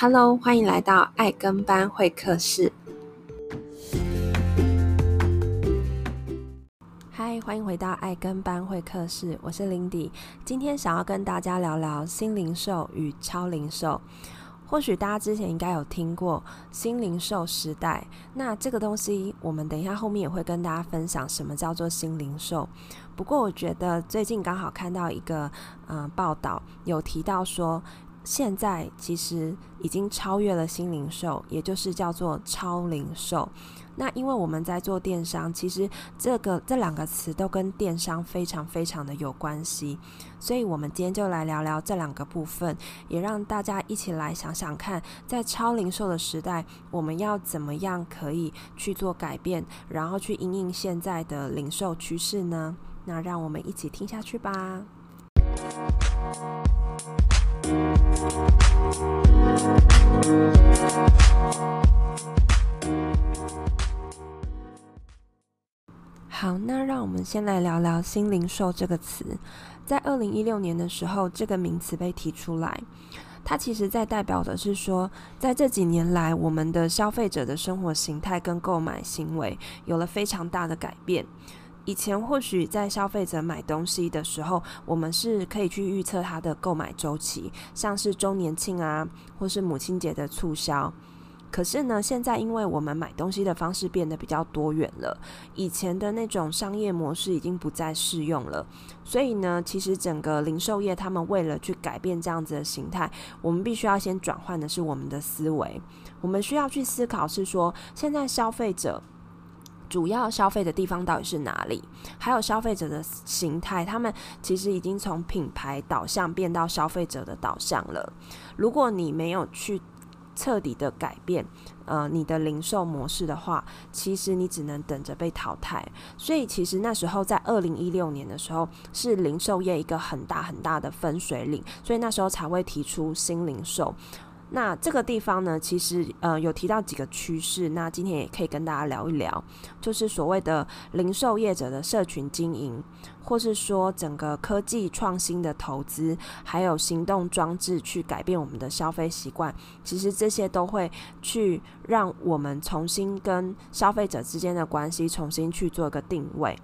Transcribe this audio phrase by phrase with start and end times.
[0.00, 2.72] Hello，欢迎来到爱跟班会客室。
[7.10, 10.12] 嗨，欢迎回到爱跟班会客室，我是 Lindy。
[10.44, 14.00] 今天想要跟大家聊聊新零售与超零售。
[14.68, 22.68] 或许大家之前应该有听过新零售时代，那这个东西我们等一下后面也会跟大家分享什么叫做新零售。
[23.16, 25.50] 不过我觉得最近刚好看到一个
[25.88, 27.82] 呃报道，有提到说。
[28.28, 33.48] 现在其实已经超越了新零售，也就是叫做超零售。
[33.96, 35.88] 那因为我们在做电商，其实
[36.18, 39.98] 这个这两个词都跟电商非常非常的有关系，
[40.38, 42.76] 所以我们今天就来聊聊这两个部分，
[43.08, 52.76] 也让大家一起来想想看，在超零售的时代，我们要怎么样可以去做改变，然后去因应现在的零售趋势呢？
[53.06, 54.84] 那让我们一起听下去吧。
[66.28, 69.36] 好，那让我们先来聊聊“新零售”这个词。
[69.84, 72.80] 在二零一六年的时候，这个名词被提出来，
[73.44, 81.26] 它其实在代表的是说，在这几年来，我们的消费者的生活形态跟购买行为有了非常大的改变。
[81.88, 89.08] 以前或许在消费者买东西的时候，我们是可以去预测他的购买周期，像是周年庆啊，
[89.38, 90.92] 或是母亲节的促销。
[91.50, 95.18] 可是呢，现在因为我们买东西的方式变得比较多元了，
[95.54, 98.66] 以前的那种商业模式已经不再适用了。
[99.02, 105.80] 所以呢，其实整个零售业他们为了去改变这样子的形态，我们必须要先转换的是我们的思维。
[106.20, 109.02] 我们需要去思考是说，现在消费者。
[109.88, 111.82] 主要消费的地方到底是哪里？
[112.18, 118.12] 还有消费者的形态，他们其实已经从品牌导向变到消费者的导向了。
[118.56, 119.80] 如果你没有去
[120.34, 121.44] 彻底的改变，
[121.84, 125.84] 呃，你的零售模式的话，其实你只能等着被淘汰。
[126.16, 133.92] 所以，其实那时候在二零一六年的时候，是零售业一个很大很大的分水岭，所以那时候才会提出新零售。
[134.50, 139.44] 那这个地方呢，其实呃有提到几个趋势，那今天也可以跟大家聊一聊，
[139.78, 142.82] 就是所谓的零售业者的社群经营，
[143.22, 149.54] 或是说整个科技创新的投资，还有行动装置去改变我们的消费习惯，
[149.84, 156.58] 其实这些都会去让我们重新跟消费者之间的关系重新去做一个定位。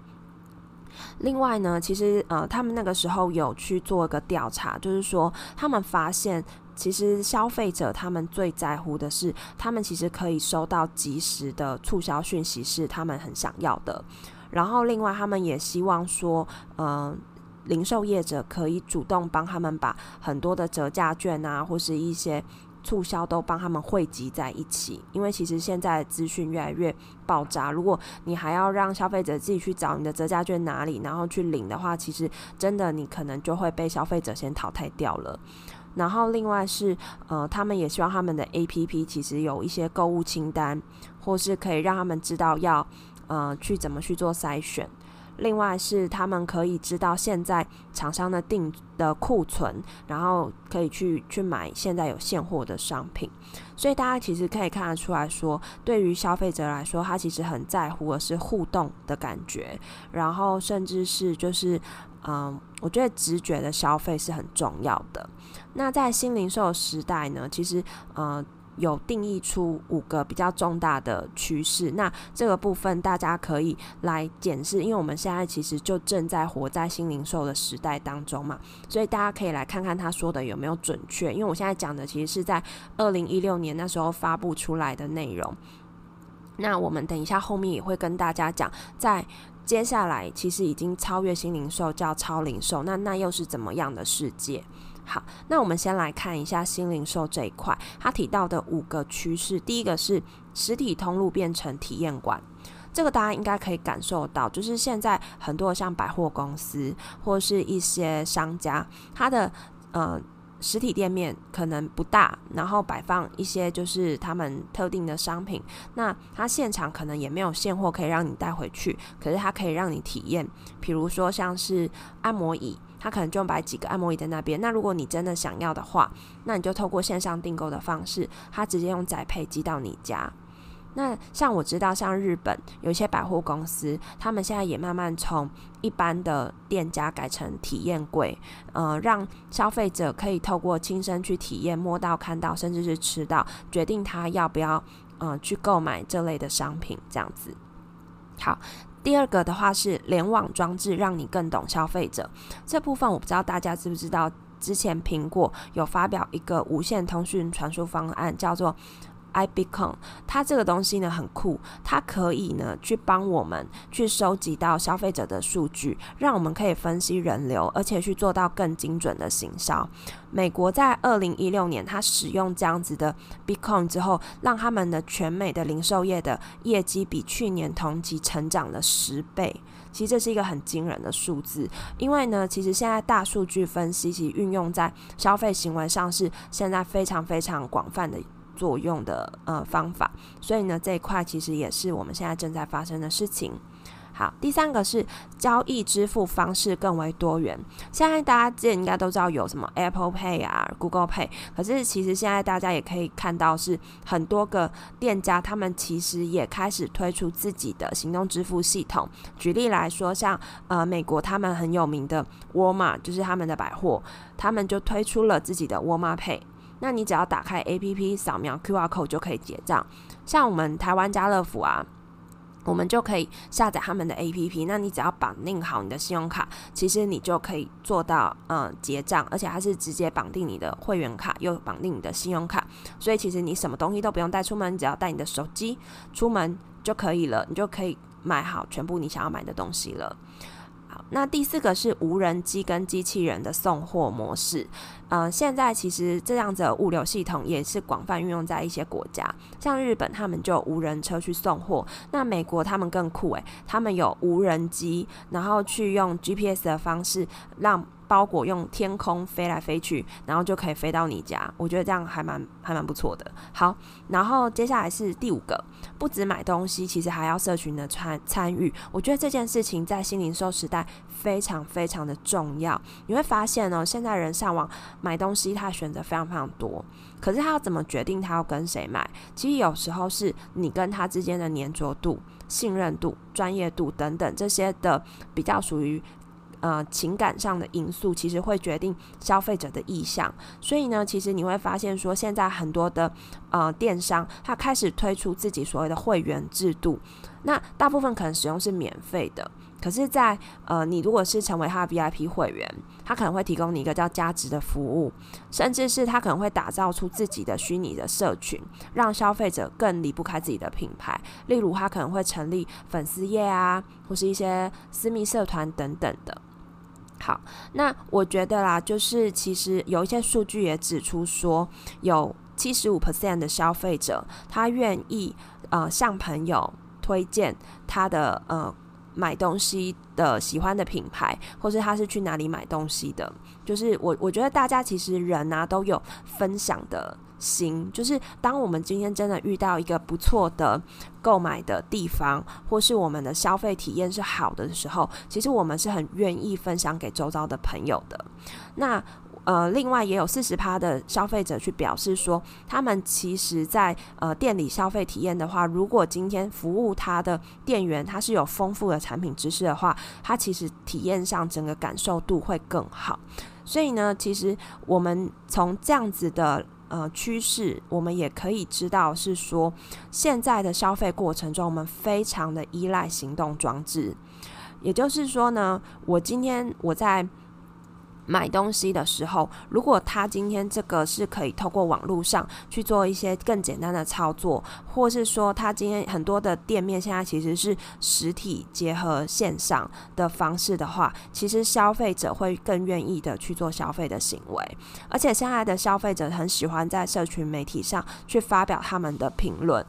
[1.19, 6.43] 另外呢，其实呃他们那个时候有去做一个调查，就是说他们发现。
[6.75, 14.03] 其实消费者他们最在乎的是，他们其实可以收到及时的促销讯息，是他们很想要的。
[14.51, 17.15] 然后另外他们也希望说，呃，
[17.63, 22.43] 零售业者可以主动帮他们把很多的折价券啊，或是一些
[22.83, 25.01] 促销都帮他们汇集在一起。
[25.11, 35.39] 因为其实现在资讯越来越爆炸，如果你还要让消费者自己去找你的折价券哪里，然后去领的话，其实真的你可能就会被消费者先淘汰掉了。
[35.95, 36.95] 然后另外是，
[37.27, 40.81] 呃，他们也希望他们的 APP 其实有一些购物清单，
[41.21, 42.85] 或是可以让他们知道要，
[43.27, 44.89] 呃，去怎么去做筛选。
[45.37, 53.29] 另外是他们可以知道现在厂商的订的库存，然后可以去去买现在有现货的商品。
[53.75, 59.79] 所以大家其实可以看得出来说，对于消费者来说，他其实很在乎的是互动的感觉，
[60.11, 61.79] 然后甚至是就是，
[62.27, 65.29] 嗯、我觉得直觉的消费是很重要的。
[65.73, 67.83] 那在新零售时代呢，其实
[68.15, 68.45] 嗯
[68.77, 71.91] 有定义出五个比较重大的趋势。
[71.91, 78.59] 那这个部分大家可以来检视，因为我们现在其实就正在活在新零售的时代当中嘛，
[78.89, 81.33] 所以大家可以来看看他说的有没有准确。
[81.33, 82.61] 因为我现在讲的其实是在
[82.97, 85.55] 二零一六年那时候发布出来的内容。
[86.57, 89.25] 那我们等一下后面也会跟大家讲，在
[89.65, 92.83] 接下来其实已经超越新零售，叫超零售。
[92.83, 94.63] 那那又是怎么样的世界？
[95.05, 99.59] 好，那我们先来看一下新零售这一块，他提到的五个趋势。
[99.59, 100.21] 第一个是
[100.53, 102.41] 实体通路变成体验馆，
[102.91, 106.93] 这个大家应该可以感受到，就是现在很多像百货公司
[107.23, 109.51] 或是一些商家，它的
[109.91, 110.19] 呃
[110.59, 115.61] 实体店面可能不大，然后摆放一些就是他们特定的商品，
[115.93, 120.47] 那它现场可能也没有现货可以让你带回去，可是它可以让你体验，
[120.79, 121.87] 比如说像是
[122.21, 122.77] 按摩椅。
[123.05, 124.59] 他可能就摆几个按摩椅在那边。
[124.59, 126.11] 那如果你真的想要的话，
[126.45, 130.33] 那你就透过线上订购的方式，他直接用宅配寄到你家。
[130.95, 135.47] 那像我知道，像日本有一些百货公司，他们现在也慢慢从
[135.81, 138.35] 一般的店家改成体验柜，
[138.73, 144.83] 呃，让消费者可以透过亲身去体验、摸到、看到，甚至是吃到，决定他要不要，
[145.19, 147.55] 呃，去购买这类的商品，这样子。
[148.39, 148.57] 好，
[149.05, 152.27] 第二个的话是联网装置，让你更懂消费者。
[152.65, 158.75] 这部分我不知道大家知不知道，之前苹果有发表一个无线通讯传输方案，叫做。
[159.35, 159.93] iBeacon，
[160.25, 169.87] 它这个东西呢很酷，它可以呢去帮我们去收集到消费者的数据，让我们可以分析人流，而且去做到更精准的行销。
[170.31, 173.13] 美国在二零一六年，它使用这样子的
[173.45, 179.61] Beacon 之后，让他们的全美的零售业的业绩比去年同期成长了十倍。
[179.91, 188.17] 其实这是一个很惊人的数字，因为呢，其实现在大数据分析其运用在消费行为上是现在非常非常广泛的。
[188.55, 190.09] 作用的呃方法，
[190.41, 193.53] 所以呢，这一块其实也是我们现在正在发生的事情。
[194.17, 195.05] 好，第三个是
[195.37, 197.59] 交易支付方式更为多元。
[197.91, 209.05] 现在大家之前应该都知道有什么 Apple Pay 啊、Google Pay，可是其实现在大家也可以看到是很多个店家，他们其实也开始推出自己的行动支付系统。
[209.37, 214.01] 举例来说，像呃美国他们很有名的沃尔玛，就是他们的百货，
[214.37, 216.39] 他们就推出了自己的沃尔玛 Pay。
[216.79, 219.85] 那你只要打开 APP，扫描 QR code 就可以结账。
[220.25, 221.85] 像我们台湾家乐福啊，
[222.63, 224.65] 我们就可以下载他们的 APP。
[224.67, 232.65] 那你只要绑定好你的信用卡，其实你就可以做到嗯结账，而且它是直接绑定你的会员卡，又绑定你的信用卡。
[232.99, 235.77] 所以其实你什么东西都不用带出门，只要带你的手机
[236.11, 240.15] 出门就可以了，你就可以买好全部你想要买的东西了。
[241.09, 244.67] 那第四个是无人机跟机器人的送货模式，
[245.09, 249.23] 呃，现在其实这样子的物流系统也是广泛运用在一些国家，
[249.59, 257.27] 像日本他们就无人车去送货，那美国他们更酷诶，他们有无人机，然后去用 GPS 的方式
[257.59, 257.85] 让。
[258.07, 261.51] 包裹用天空飞来飞去，然后就可以飞到你家。
[261.57, 263.29] 我觉得这样还蛮还蛮不错的。
[263.53, 263.75] 好，
[264.09, 265.63] 然后接下来是第五个，
[265.97, 268.73] 不止买东西，其实还要社群的参参与。
[268.91, 272.79] 我觉得这件事情在新零售时代非常非常的重要。
[273.07, 274.69] 你会发现呢，现在人上网
[275.01, 276.83] 买东西，他选择非常非常多，
[277.19, 279.09] 可是他要怎么决定他要跟谁买？
[279.33, 285.03] 其实有时候是你跟他之间的黏着度、信任度、专业度等等这些的
[285.33, 286.01] 比较属于。
[286.65, 293.13] 呃，情感上的因素其实会决定消费者的意向，所以呢，其实你会发现说，现在很多的
[293.51, 296.97] 呃电商，它开始推出自己所谓的会员制度，
[297.43, 302.67] 那大部分可能使用是免费的，可是在，呃，你如果是成为他的 VIP 会员，
[303.03, 305.13] 他可能会提供你一个叫价值的服务，
[305.51, 308.59] 甚至是他可能会打造出自己的虚拟的社群，
[308.95, 311.15] 让消费者更离不开自己的品牌，
[311.45, 316.41] 例如他可能会成立粉丝页啊，或是一些私密社团等等的。
[317.19, 317.39] 好，
[317.73, 321.67] 那我觉得啦，就是其实有一些数据也指出说，
[322.01, 325.35] 有七十五 percent 的消费者他愿意
[325.69, 327.55] 呃向朋友推荐
[327.87, 328.73] 他的呃
[329.15, 333.31] 买东西的喜欢的品牌，或是他是去哪里买东西的。
[333.65, 337.17] 就是我我觉得大家其实人啊都有分享的。
[337.37, 340.81] 心，就是当我们今天真的遇到一个不错的
[341.21, 348.25] 购买的地方，或是我们的消费体验是好的时候，其实我们是很愿意分享给周遭的朋友的。
[348.75, 349.03] 那
[349.45, 363.17] 呃，另外也有四十趴的消费者去表示说，他们其实在呃店里消费体验的话，如果今天服务他的店员他是有丰富的产品知识的话，他其实体验上整个感受度会更好。
[363.63, 366.65] 所以呢，其实我们从这样子的。
[366.87, 369.73] 呃，趋势我们也可以知道是说，
[370.11, 374.15] 现在的消费过程中，我们非常的依赖行动装置，
[374.81, 377.27] 也就是说呢，我今天我在。
[378.25, 384.63] 买东西的时候，如果他今天这个是可以透过网络上去做一些更简单的操作，
[384.93, 394.77] 或是说他今天很多的店面现在其实是实体结合线上的方式的话，其实消费者会更愿意的去做消费的行为。
[395.09, 399.85] 而且现在的消费者很喜欢在社群媒体上去发表他们的评论，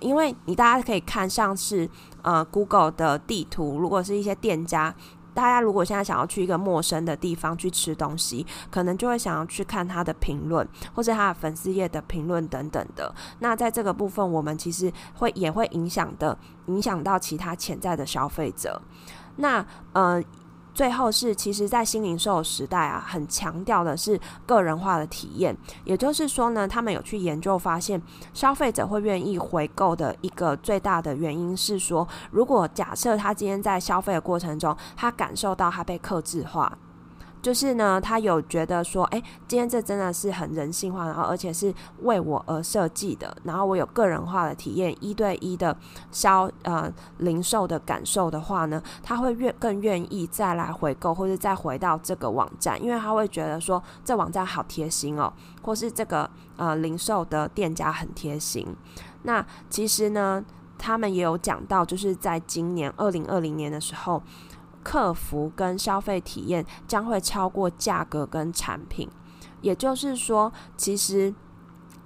[0.00, 1.88] 因为你大家可以看像是
[2.22, 4.94] 呃 Google 的地图，如果是一些店家。
[5.34, 13.14] 大家如果现在想要去一个陌生的地方去吃东西，可能就会想要去看他的评论，或者他的粉丝页的评论等等的。
[13.38, 18.80] 那在这个部分，我们其实会也会影响的，影响到其他潜在的消费者。
[19.36, 20.22] 那呃。
[20.80, 25.54] 最后是，其实，在新零售时代啊，很强调的是个人化的体验。
[25.84, 28.00] 也就是说呢，他们有去研究发现，
[28.32, 36.78] 消费者会愿意回购的一个最大的原因是说，如果假设他今天在消费的过程中，他感受到他被克制化。
[37.42, 45.74] 就是呢，他有觉得说，哎，今天这真的是很人性化，然后而且是为我而设计的，然后我有个人化的体验，一对一的
[46.12, 55.32] 销呃零售的感受的话呢，他会愿更愿意再来回购，或者再回到这个网站，因为他会觉得说这网站好贴心哦，
[55.62, 58.66] 或是这个呃零售的店家很贴心。
[59.22, 60.44] 那其实呢，
[60.76, 64.22] 他们也有讲到，就是在今年二零二零年的时候。
[64.82, 69.08] 客服跟消费体验将会超过价格跟产品，
[69.60, 71.34] 也就是说，其实。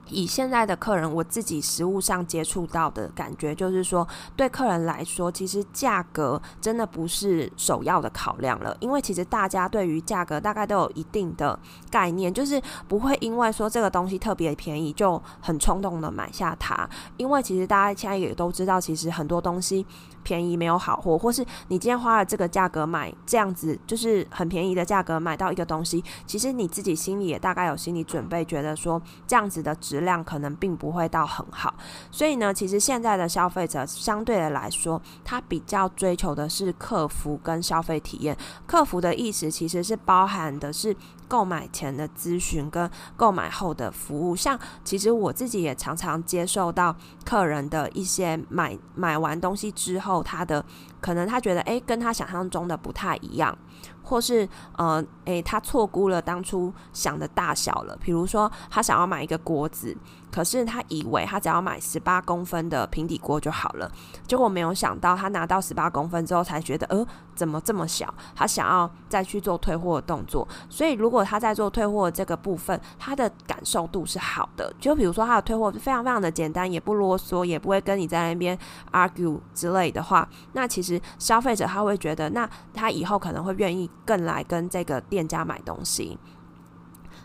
[0.08, 4.06] 以现在的客人，我自己实务上接触到的感觉，就是说，
[4.36, 8.76] 对客人来说，其实价格真的不是首要的考量了。
[8.80, 11.58] 因为其实大家对于价格大概都有一定的
[11.90, 16.88] 概念，就是不会因为说这个东西特别便宜就很冲动的买下它。
[17.16, 19.86] 因为其实大家现在也都知道，其实很多东西
[20.22, 31.72] 便宜没有好货，或是你今天花了这个价格买这样子，就是很便宜的价格买到一个东西，其实你自己心里也大概有心理准备，觉得说这样子的质量可能并不会到很好，
[32.10, 38.36] 所以呢，其实现在的消费者相对的来说，他比较追求的是客服跟消费体验。
[38.66, 40.96] 客服的意思其实是包含的是
[41.28, 44.34] 购买前的咨询跟购买后的服务。
[44.34, 50.64] 像其实我自己也常常接受到客人的一些买买完东西之后，他的
[51.00, 53.56] 可能他觉得诶，跟他想象中的不太一样。
[54.04, 57.96] 或是呃，诶、他错估了当初想的大小了。
[58.00, 59.96] 比如说，他想要买一个锅子，
[60.30, 63.90] 可是他以为他只要买十八公分的平底锅就好了。
[64.26, 68.12] 结果没有想到，他拿到十八公分之后，才觉得，呃，怎么这么小？
[68.36, 70.46] 他想要再去做退货的动作。
[70.68, 74.72] 所以，如果他在做退货这个部分，他的感受度是好的。
[74.78, 78.58] 就比如说，他的退货非常非常的简单，也不啰嗦，也不会跟你在那边
[78.92, 83.90] argue 之类的话，那其实消费者他会觉得，那他以后可能会愿意。
[84.04, 86.18] 更来跟这个店家买东西，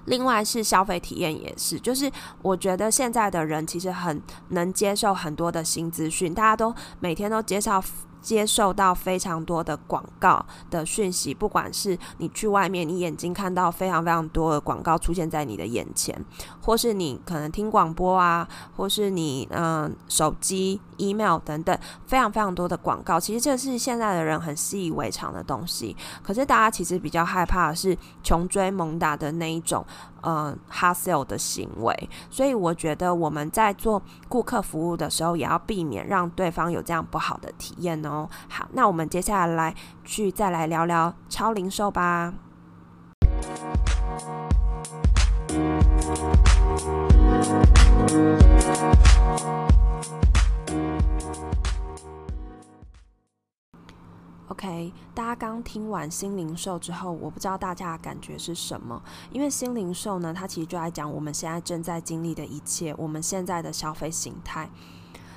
[0.05, 2.11] 另外是消费体验也是，就是
[2.41, 7.83] 我觉得现在的人其实很能接受很多的新资讯，大家都每天都介绍。
[8.21, 16.13] 接受到非常多的广告的讯息，不管是你去外面，你眼睛看到非常非常多的广告出现在你的眼前，
[16.61, 18.45] 或是你可能听广播啊，
[18.75, 21.75] 或是你嗯、手机、email 等等，
[22.05, 23.19] 非常非常多的广告。
[23.19, 25.97] 其实这是现在的人很习以为常的东西。
[26.21, 29.83] 可是大家其实比较害怕的是穷追猛打的那一种。
[30.21, 38.27] 嗯，hard sell 的行为，所以我觉得我们在做顾客服务的时候，也要避免让对方有这样不好的体验哦。
[38.49, 42.33] 好，那我们接下来来去再来聊聊超零售吧。
[54.59, 59.01] OK，大家刚听完新零售之后，我不知道大家的感觉是什么？
[59.31, 64.69] 因为新零售呢，它其实就在讲我们现在正在经历的一切，我们现在的消费形态。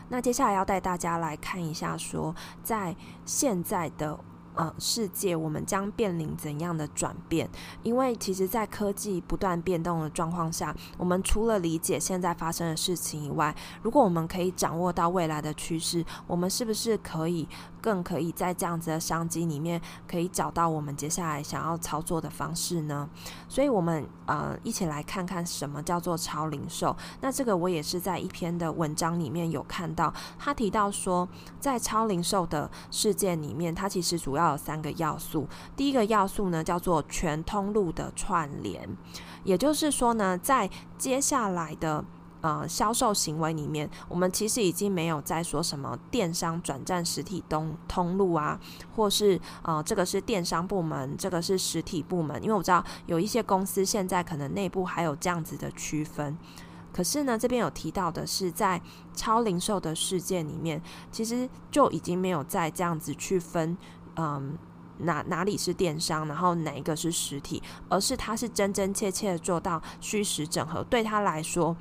[0.08, 4.18] 那接下来要带大家来看一下，说在现在的。
[4.54, 7.48] 呃，世界我们将面临怎样的转变？
[7.82, 17.48] 因为其实，在科技不断变动的状况下，我们除了理解现在发生的事情以外，如果我们可以掌握到未来的趋势，我们是不是可以
[17.82, 23.08] 更可以在这样子的商机里面，可以找到我们接下来想要操作的方式呢？
[23.48, 26.96] 所以，我们呃一起来看看什么叫做超零售。
[27.20, 35.46] 那这个我也是在一篇的文章里面有看到，他提到说，在超零售的世界里面，它其实主要要有三个要素。
[35.76, 38.88] 第一个要素呢，叫做全通路的串联，
[39.44, 42.04] 也就是说呢，在接下来的
[42.42, 48.60] 呃销售行为里面，我们其实已经没有在说什么电商转战实体通通路啊，
[48.94, 56.36] 或是呃这个是电商部门，这个是实体部门，因为我知道有一些公司现在可能内部还有这样子的区分。
[56.92, 58.78] 可是呢，这边有提到的是，在
[59.14, 60.78] 超零售的世界里面，
[61.10, 63.74] 其实就已经没有再这样子区分。
[64.16, 64.58] 嗯，
[64.98, 71.74] 哪哪里是电商，然后哪一个是实体，而是它是真真切切的做到虚实整合，对他来说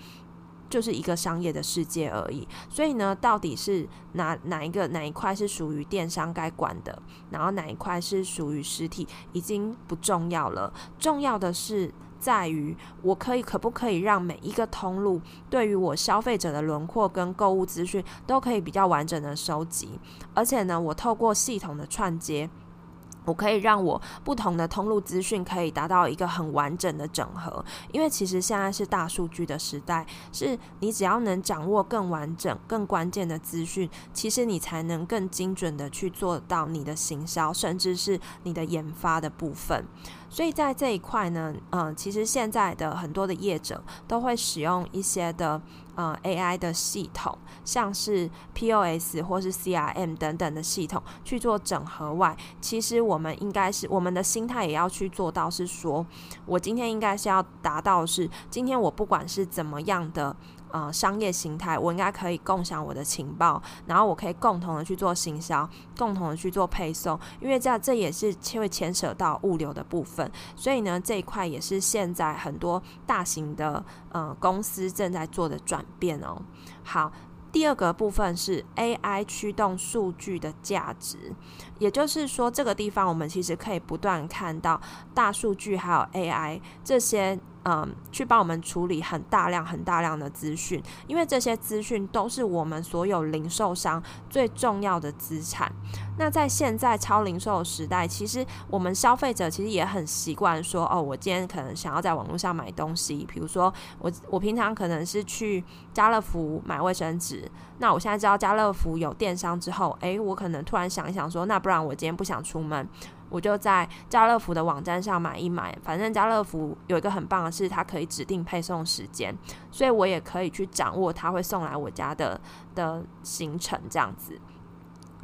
[0.71, 2.47] 就是一个商业的世界而已。
[2.69, 6.99] 所以呢，到底是哪哪一个哪一块是属于电商该管的，
[7.29, 10.73] 然后哪一块是属于实体，已经不重要了。
[10.97, 19.99] 重要的是在于，我可以可不可以让每一个通路对于我消费者的轮廓跟购物资讯都可以比较完整的收集，
[20.33, 22.49] 而且呢，我透过系统的串接，
[23.25, 39.85] 我可以让我不同的通路资讯可以达到一个很完整的整合，因为其实现在是大数据的时代，是你只要能掌握更完整、更关键的资讯，其实你才能更精准的去做到你的行销，甚至是你的研发的部分。
[40.31, 45.61] 所以在这一块呢，嗯、其实现在的很多的业者都会使用一些的。
[45.93, 56.03] 呃，AI 的系统，像是 POS 或是 CRM 等等的系统去做整合外，其实我们应该是我们的心态也要去做到，是说
[56.45, 60.33] 我今天应该是要达到是今天我不管是怎么样的。
[60.71, 76.41] 呃，商业形态，我应该可以共享我的情报，然后我可以共同的去做行销，共同的去做配送，因为这样这也是会牵扯到物流的部分，所以呢，这一块也是现在很多大型的呃公司正在做的转变哦。
[76.83, 77.11] 好。
[77.53, 81.35] 第二个部分是 AI 驱动数据的价值，
[81.79, 84.79] 也就是说，这个地方我们其实可以不断看到
[85.13, 95.71] 大数据还有 AI 这些，嗯，去帮我们处理很大量、很大量的资讯，因为这些资讯都是我们所有零售商最重要的资产。
[96.17, 105.63] 那在现在超零售时代，其实我们消费者其实也很习惯说，哦，我今天可能想要在网络上买东西，比如说我我平常可能是去
[105.93, 112.87] 家乐福买卫生纸，那我现在知道家乐福有电商之后，诶，我可能突然想一想说，那不然我今天不想出门，
[113.31, 119.35] 我就在家乐福的网站上买一买，反正家乐福有一个很棒的是，它可以指定配送时间，
[119.71, 122.39] 所以我也可以去掌握它会送来我家的
[122.75, 124.39] 的行程这样子。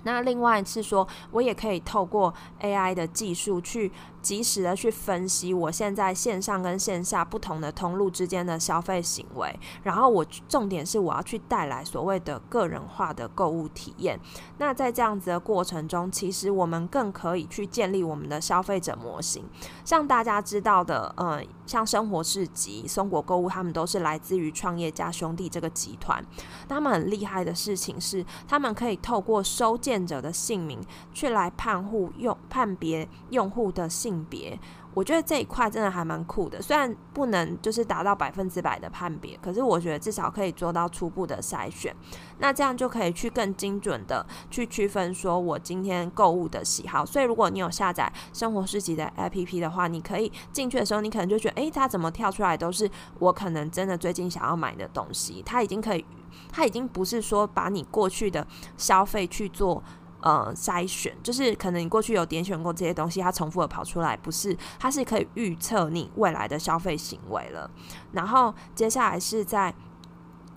[0.03, 14.19] 那另外是说，我也可以透过 AI 的技术去及时的去分析我现在线上跟线下不同的通路之间的消费行为，然后我重点是我要去带来所谓的个人化的购物体验。
[14.57, 19.45] 那在这样子的过程中，其实我们更可以去建立我们的消费者模型。
[19.85, 26.23] 像大家知道的，呃，像生活市集、松果购物，他们都是来自于创业家兄弟这个集团。
[26.67, 30.79] 他们很厉害的事情是，他们可以透过收件者的姓名
[31.13, 34.59] 去来判户用判别用户的性别，
[34.93, 36.61] 我觉得这一块真的还蛮酷的。
[36.61, 41.95] 虽然不能就是达到百分之百的判别，可是我觉得至少可以做到初步的筛选。
[42.39, 47.05] 那这样就可以去更精准的去区分说我今天购物的喜好。
[47.05, 55.43] 所以如果你有下载生活市集的 APP 的话，你可以进去的时候，你可能就觉得，诶，它怎么跳出来都是我可能真的最近想要买的东西。
[55.45, 56.03] 它已经可以。
[56.51, 58.45] 它已经不是说把你过去的
[58.77, 59.83] 消费去做
[60.21, 67.69] 呃筛选，就是可能你过去有点选过这些东西，它重复的跑出来，不是，它是可以预测你未来的消费行为了。
[68.11, 69.73] 然后接下来是在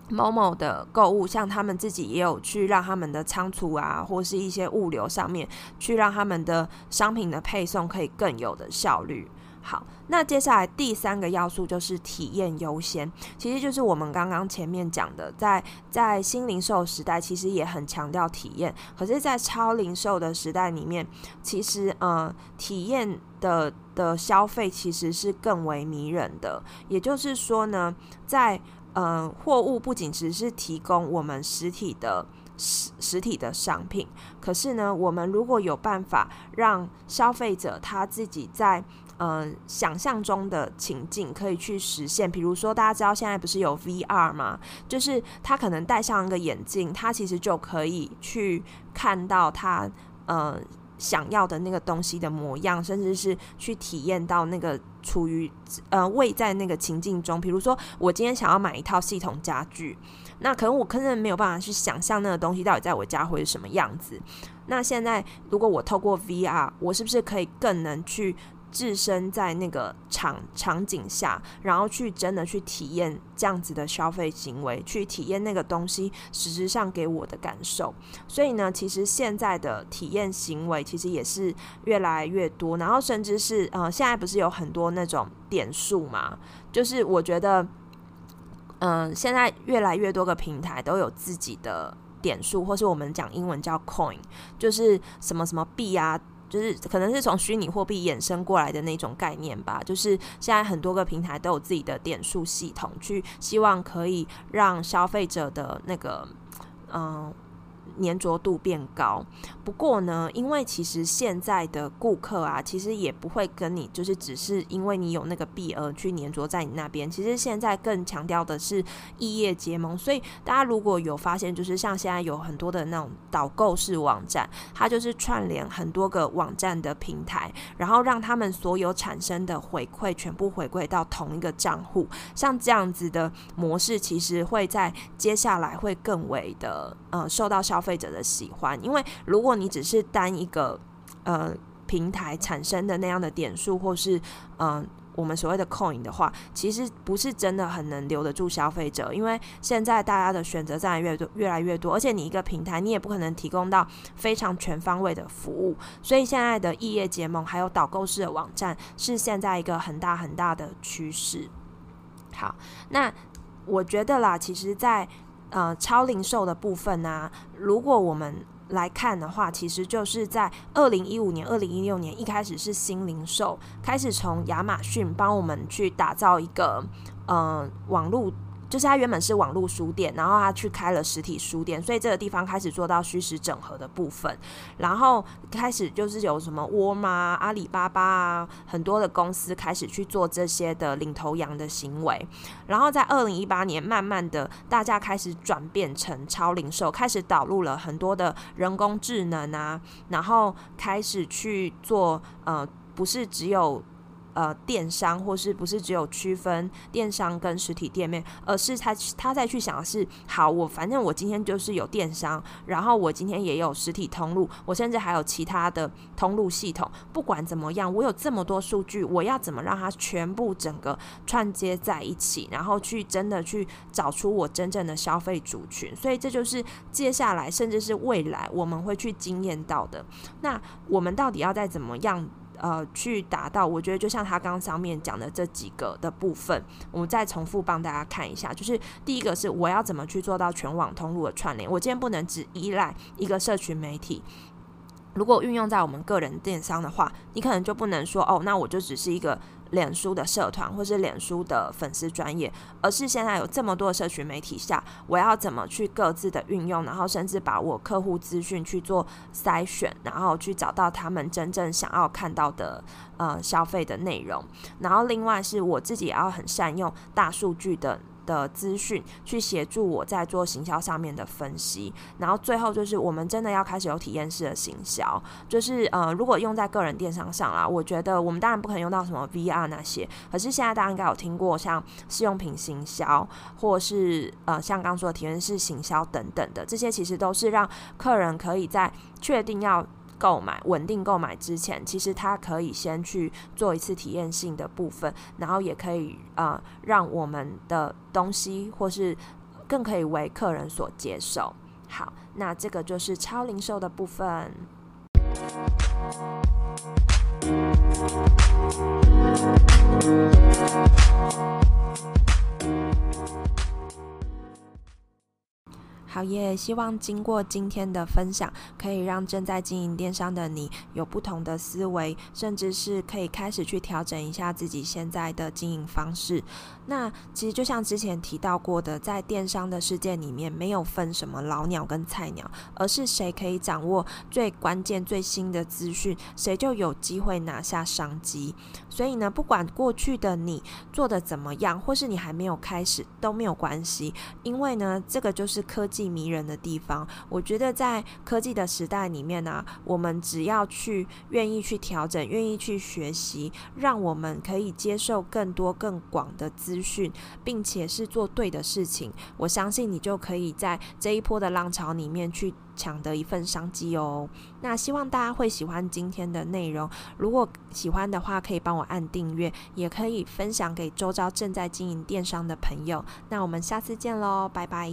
[0.08, 9.30] 某某的购物，像他们自己也有去让他们的仓储啊，或是一些物流上面，去让他们的商品的配送可以更有的效率。
[9.62, 21.06] 好，那接下来第三个要素就是体验优先，其实就是我们刚刚前面讲的，在在新零售时代，其实也很强调体验，可是，在超零售的时代里面，
[21.42, 26.62] 其实呃，体验的的消费其实是更为迷人的。
[26.88, 27.94] 也就是说呢，
[28.26, 28.60] 在
[28.94, 34.08] 呃，货物不仅只是提供我们实体的实实体的商品，
[34.40, 38.82] 可是呢，我们如果有办法让消费者他自己在
[39.20, 44.58] 呃，想象中的情境可以去实现，比如说大家知道现在不是有 VR 吗？
[44.88, 49.86] 就是他可能戴上一个眼镜，他其实就可以去看到他
[50.24, 50.58] 呃
[50.96, 55.52] 想要的那个东西的模样，甚至是去体验到那个处于
[55.90, 57.38] 呃位在那个情境中。
[57.38, 59.98] 比如说我今天想要买一套系统家具，
[60.38, 64.18] 那可能我根本没有办法去想象那个东西到底在我家会是什么样子。
[64.68, 68.34] 那现在如果我透过 VR，我是不是可以更能去
[68.70, 77.94] 置身在那个场场景下，然后去真的去体验这样子的消费行为，去体验那个东西实质上给我的感受。
[78.28, 81.54] 所以呢，其实现在的体验行为其实也是
[81.84, 86.38] 越来越多，然后甚至是呃，现在不是有很多那种点数嘛？
[86.72, 87.66] 就是我觉得，
[88.78, 94.18] 嗯、现在越来越多个平台都有自己的点数，或是我们讲英文叫 coin，
[94.58, 96.20] 就是什么什么币啊。
[96.50, 99.80] 就是可能是从虚拟货币衍生过来的那种概念吧。
[99.86, 106.28] 就是现在很多个平台都有自己的点数系统，去希望可以让消费者的那个
[106.92, 107.32] 嗯
[108.00, 109.24] 粘着度变高。
[109.64, 117.10] 不过呢，因为其实现在的顾客啊，其实也不会跟你就是只是因为你有那个币而去粘着在你那边。
[117.10, 118.84] 其实现在更强调的是
[119.18, 119.96] 异业结盟。
[119.96, 132.06] 所以大家如果有发现，就是像现在有很多的那种导购式网站，它就是串联很多个网站的平台，然后让他们所有产生的回馈全部回馈到同一个账户。
[132.34, 140.78] 像这样子的模式，其实会在接下来会更为的呃受到消消费者的喜欢，因为如果你只是单一个
[141.24, 141.50] 呃
[141.86, 144.20] 平台产生的那样的点数，或是
[144.58, 161.48] 嗯、我们所谓的 coin 的话，其实不是真的很能留得住消费者，因为现在大家的选择在越多越来越多，而且你一个平台你也不可能提供到非常全方位的服务，所以现在的异业结盟还有导购式的网站是现在一个很大很大的趋势。
[162.34, 162.54] 好，
[162.90, 163.10] 那
[163.64, 165.08] 我觉得啦，其实，在
[165.50, 176.84] 呃超零售的部分呢、如果我们来看的话，其实就是在二零一五年、二零一六年一开始是新零售，开始从亚马逊帮我们去打造一个
[177.26, 178.32] 呃网络。
[178.70, 184.38] 就是他原本是网络书店，然后他去开了实体书店，所以这个地方开始做到虚实整合的部分，
[184.78, 192.24] 然后开始就是有什么沃尔玛、阿里巴巴啊，很多的公司开始去做这些的领头羊的行为，
[192.68, 199.80] 然后在二零一八年，慢慢的大家开始转变成超零售，开始导入了很多的人工智能啊，
[200.10, 203.82] 然后开始去做呃，不是只有。
[204.34, 216.88] 呃，电商或是不是只有区分电商跟实体店面，而是他他再去想的是，好，我反正我今天就是有电商，然后我今天也有实体通路，我甚至还有其他的通路系统。
[217.12, 225.94] 不管怎么样，我有这么多数据，我要怎么让它全部整个串接在一起，然后去真的去找出我真正的消费族群。
[225.96, 230.04] 所以这就是接下来甚至是未来我们会去经验到的。
[230.40, 232.28] 那我们到底要再怎么样？
[232.60, 238.52] 呃，去达到，我觉得就像他刚刚上面讲的这几个的部分，我们再重复帮大家看一下。
[238.52, 244.22] 就是第一个是我要怎么去做到全网通路的串联，我今天不能只依赖一个社群媒体。
[245.14, 249.40] 如果运用在我们个人电商的话，你可能就不能说哦，那我就只是一个。
[249.70, 262.82] 脸书的社团或是脸书的粉丝专业，而是现在有这么多的社群媒体下，我要怎么去各自的运用，然后甚至把我客户资讯去做筛选，然后去找到他们真正想要看到的
[263.16, 264.44] 呃消费的内容，
[264.80, 268.00] 然后另外是我自己也要很善用大数据的。
[268.26, 283.26] 的资讯去协助我在做行销上面的分析，然后最后就是我们真的要开始有体验式的行销，就是呃，如果用在个人电商上啦，我觉得我们当然不可能用到什么 VR 那些，可是现在大家应该有听过像试用品行销，
[283.60, 289.86] 或是呃像刚刚说的体验式行销等等的，这些其实都是让客人可以在确定要。
[290.20, 299.16] 购买稳定购买之前，其实他可以先去做一次体验性的部分，然后也可以呃让我们的东西或是
[299.66, 301.54] 更可以为客人所接受。
[301.88, 304.52] 好，那这个就是超零售的部分。
[316.12, 316.56] 好耶！
[316.56, 326.42] 希望经过今天的分享，可以让正在经营电商的你有不同的思维，甚至是可以开始去调整一下自己现在的经营方式。
[326.90, 338.56] 那其实就像之前提到过的，在电商的世界里面，没有分什么老鸟跟菜鸟，而是谁可以掌握最关键、最新的资讯，谁就有机会拿下商机。
[338.88, 340.60] 所以呢，不管过去的你
[340.92, 347.06] 做得怎么样，或是你还没有开始，都没有关系，因为呢，这个就是科技迷人的地方。
[347.28, 357.12] 我觉得在科技的时代里面呢、我们只要去愿意去调整，愿意去学习，让我们可以接受更多更广的资讯，
[357.44, 364.28] 并且是做对的事情，我相信你就可以在这一波的浪潮里面去抢得一份商机哦。
[364.62, 373.04] 那希望大家会喜欢今天的内容，如果喜欢的话，可以帮我按订阅，也可以分享给周遭正在经营电商的朋友。
[373.28, 374.90] 那我们下次见喽，拜拜。